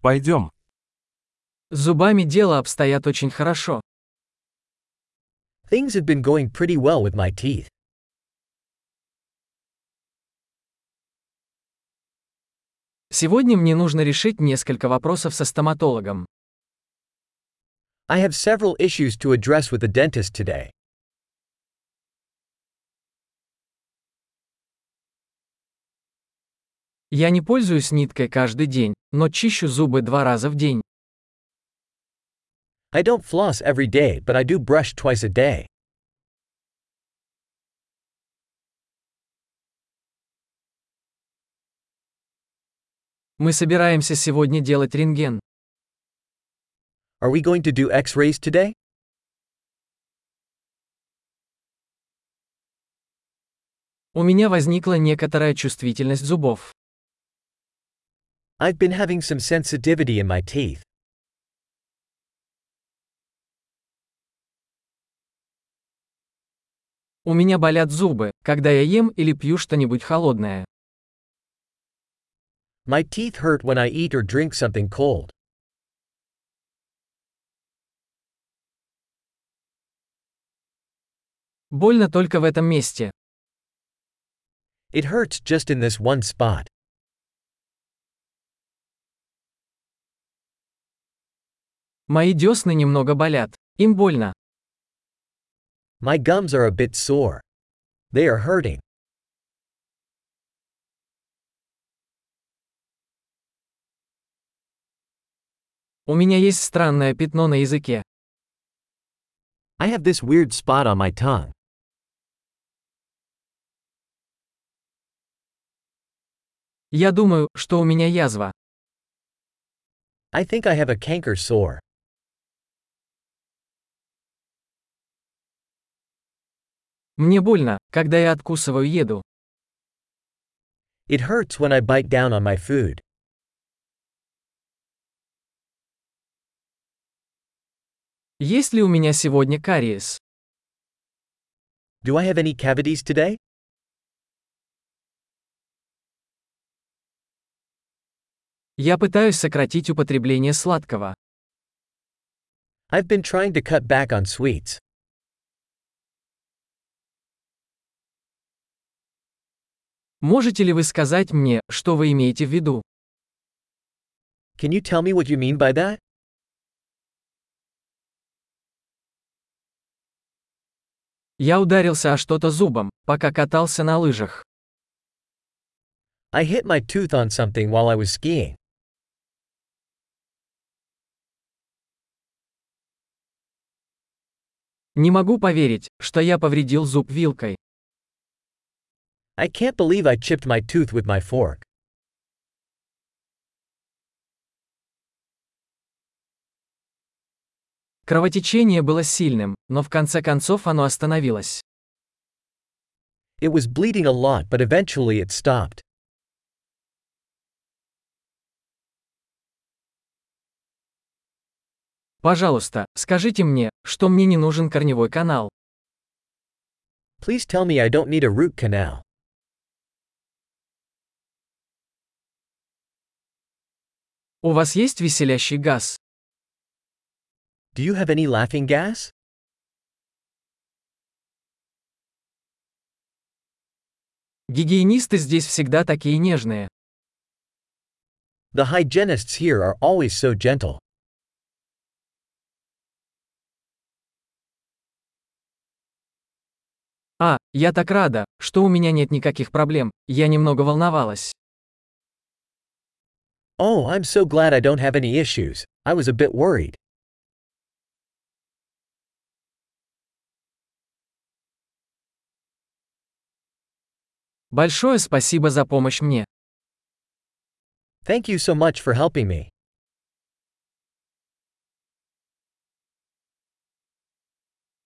Пойдем. 0.00 0.50
С 1.70 1.78
зубами 1.78 2.22
дело 2.22 2.58
обстоят 2.58 3.06
очень 3.06 3.30
хорошо. 3.30 3.80
Things 5.70 5.94
have 5.94 6.04
been 6.04 6.22
going 6.22 6.50
pretty 6.50 6.76
well 6.76 7.02
with 7.02 7.14
my 7.14 7.30
teeth. 7.30 7.68
Сегодня 13.12 13.56
мне 13.56 13.74
нужно 13.74 14.00
решить 14.00 14.40
несколько 14.40 14.88
вопросов 14.88 15.34
со 15.34 15.44
стоматологом. 15.44 16.26
I 18.08 18.20
have 18.20 18.34
several 18.34 18.76
issues 18.78 19.16
to 19.18 19.32
address 19.32 19.70
with 19.70 19.80
the 19.80 19.88
dentist 19.88 20.32
today. 20.34 20.70
Я 27.12 27.30
не 27.30 27.40
пользуюсь 27.40 27.90
ниткой 27.90 28.28
каждый 28.28 28.66
день, 28.66 28.94
но 29.10 29.28
чищу 29.28 29.66
зубы 29.66 30.00
два 30.00 30.22
раза 30.22 30.48
в 30.48 30.54
день. 30.54 30.80
I 32.92 33.02
don't 33.02 33.24
floss 33.24 33.60
every 33.62 33.88
day, 33.88 34.20
but 34.20 34.36
I 34.36 34.44
do 34.44 34.60
brush 34.60 34.94
twice 34.94 35.24
a 35.24 35.28
day. 35.28 35.66
Мы 43.38 43.52
собираемся 43.52 44.14
сегодня 44.14 44.60
делать 44.60 44.94
рентген. 44.94 45.40
Are 47.20 47.30
we 47.32 47.40
going 47.40 47.62
to 47.62 47.72
do 47.72 47.90
x 47.90 48.14
rays 48.14 48.38
today? 48.38 48.72
У 54.14 54.22
меня 54.22 54.48
возникла 54.48 54.98
некоторая 54.98 55.54
чувствительность 55.54 56.24
зубов. 56.24 56.72
I've 58.62 58.78
been 58.78 58.90
having 58.90 59.22
some 59.22 59.40
sensitivity 59.40 60.20
in 60.20 60.26
my 60.26 60.42
teeth. 60.42 60.82
У 67.24 67.32
меня 67.32 67.56
болят 67.56 67.90
зубы, 67.90 68.32
когда 68.42 68.70
я 68.70 68.82
ем 68.82 69.08
или 69.16 69.32
пью 69.32 69.56
что-нибудь 69.56 70.02
холодное. 70.02 70.66
My 72.86 73.02
teeth 73.02 73.36
hurt 73.36 73.64
when 73.64 73.78
I 73.78 73.88
eat 73.88 74.14
or 74.14 74.20
drink 74.22 74.52
something 74.52 74.90
cold. 74.90 75.30
Больно 81.70 82.10
только 82.10 82.40
в 82.40 82.44
этом 82.44 82.66
месте. 82.66 83.10
It 84.92 85.06
hurts 85.06 85.40
just 85.40 85.70
in 85.70 85.80
this 85.80 85.98
one 85.98 86.20
spot. 86.20 86.66
Мои 92.10 92.32
десны 92.32 92.74
немного 92.74 93.14
болят. 93.14 93.54
Им 93.76 93.94
больно. 93.94 94.32
My 96.00 96.18
gums 96.18 96.52
are 96.52 96.66
a 96.66 96.72
bit 96.72 96.96
sore. 96.96 97.40
They 98.12 98.26
are 98.26 98.44
hurting. 98.44 98.80
У 106.06 106.16
меня 106.16 106.36
есть 106.38 106.60
странное 106.64 107.14
пятно 107.14 107.46
на 107.46 107.60
языке. 107.60 108.02
I 109.78 109.90
have 109.90 110.02
this 110.02 110.20
weird 110.20 110.52
spot 110.52 110.86
on 110.86 110.96
my 110.96 111.12
tongue. 111.12 111.52
Я 116.90 117.12
думаю, 117.12 117.46
что 117.54 117.78
у 117.78 117.84
меня 117.84 118.08
язва. 118.08 118.50
I 120.32 120.44
think 120.44 120.66
I 120.66 120.76
have 120.76 120.90
a 120.90 120.96
canker 120.96 121.36
sore. 121.36 121.78
Мне 127.20 127.42
больно, 127.42 127.76
когда 127.90 128.16
я 128.16 128.32
откусываю 128.32 128.90
еду. 128.90 129.20
It 131.06 131.20
hurts 131.28 131.60
when 131.60 131.70
I 131.70 131.82
bite 131.82 132.08
down 132.08 132.32
on 132.32 132.42
my 132.42 132.56
food. 132.56 132.98
Есть 138.38 138.72
ли 138.72 138.82
у 138.82 138.88
меня 138.88 139.12
сегодня 139.12 139.60
кариес? 139.60 140.18
Do 142.02 142.16
I 142.16 142.26
have 142.26 142.38
any 142.38 142.54
cavities 142.56 143.04
today? 143.04 143.36
Я 148.78 148.96
пытаюсь 148.96 149.36
сократить 149.36 149.90
употребление 149.90 150.54
сладкого. 150.54 151.14
I've 152.90 153.06
been 153.06 153.22
trying 153.22 153.52
to 153.52 153.60
cut 153.60 153.86
back 153.86 154.10
on 154.10 154.24
sweets. 154.24 154.80
Можете 160.20 160.64
ли 160.64 160.72
вы 160.74 160.82
сказать 160.82 161.32
мне, 161.32 161.62
что 161.70 161.96
вы 161.96 162.12
имеете 162.12 162.44
в 162.44 162.50
виду? 162.50 162.82
Can 164.58 164.70
you 164.70 164.82
tell 164.82 165.02
me 165.02 165.14
what 165.14 165.28
you 165.28 165.38
mean 165.38 165.56
by 165.56 165.72
that? 165.72 165.98
Я 171.38 171.58
ударился 171.58 172.12
о 172.12 172.18
что-то 172.18 172.50
зубом, 172.50 172.90
пока 173.06 173.32
катался 173.32 173.82
на 173.82 173.96
лыжах. 173.96 174.44
I 176.32 176.44
hit 176.44 176.64
my 176.64 176.80
tooth 176.80 177.14
on 177.14 177.28
something 177.28 177.70
while 177.70 177.88
I 177.88 177.96
was 177.96 178.12
skiing. 178.12 178.56
Не 184.96 185.10
могу 185.10 185.38
поверить, 185.38 185.88
что 185.98 186.20
я 186.20 186.38
повредил 186.38 186.84
зуб 186.84 187.10
вилкой. 187.10 187.56
I 189.37 189.47
can't 189.47 189.75
believe 189.75 190.07
I 190.07 190.15
chipped 190.15 190.45
my 190.45 190.61
tooth 190.61 190.93
with 190.93 191.05
my 191.05 191.19
fork. 191.19 191.61
Кровотечение 198.05 198.81
было 198.81 199.03
сильным, 199.03 199.55
но 199.67 199.81
в 199.81 199.89
конце 199.89 200.21
концов 200.21 200.67
оно 200.67 200.83
остановилось. 200.83 201.61
It 203.41 203.51
was 203.51 203.67
bleeding 203.67 204.05
a 204.05 204.11
lot, 204.11 204.47
but 204.47 204.61
eventually 204.61 205.19
it 205.19 205.31
stopped. 205.31 205.81
Пожалуйста, 212.21 212.85
скажите 212.95 213.43
мне, 213.43 213.69
что 213.83 214.07
мне 214.07 214.25
не 214.25 214.37
нужен 214.37 214.69
корневой 214.69 215.09
канал. 215.09 215.49
Please 217.21 217.45
tell 217.45 217.65
me 217.65 217.79
I 217.79 217.89
don't 217.89 218.07
need 218.07 218.23
a 218.23 218.29
root 218.29 218.55
canal. 218.55 219.01
У 224.42 224.52
вас 224.52 224.74
есть 224.74 225.02
веселящий 225.02 225.58
газ? 225.58 225.98
Do 227.74 227.84
you 227.84 227.94
have 227.94 228.08
any 228.08 228.26
laughing 228.26 228.66
gas? 228.66 229.10
Гигиенисты 234.48 235.18
здесь 235.18 235.44
всегда 235.44 235.84
такие 235.84 236.16
нежные. 236.16 236.68
The 238.54 238.64
hygienists 238.64 239.38
here 239.38 239.60
are 239.60 239.74
always 239.82 240.14
so 240.14 240.34
gentle. 240.34 240.78
А, 247.18 247.36
я 247.52 247.74
так 247.74 247.90
рада, 247.90 248.24
что 248.38 248.64
у 248.64 248.68
меня 248.68 248.90
нет 248.90 249.10
никаких 249.10 249.52
проблем. 249.52 249.90
Я 250.08 250.28
немного 250.28 250.62
волновалась. 250.62 251.34
Oh, 253.59 253.87
I'm 253.87 254.03
so 254.03 254.25
glad 254.25 254.53
I 254.53 254.59
don't 254.59 254.79
have 254.79 254.95
any 254.95 255.17
issues. 255.17 255.65
I 255.85 255.93
was 255.93 256.07
a 256.07 256.13
bit 256.13 256.33
worried. 256.35 256.75
Большое 264.51 264.99
спасибо 264.99 265.49
за 265.49 265.65
помощь 265.65 266.01
мне. 266.01 266.25
Thank 268.05 268.27
you 268.27 268.37
so 268.37 268.53
much 268.53 268.81
for 268.81 268.93
helping 268.93 269.27
me. 269.27 269.49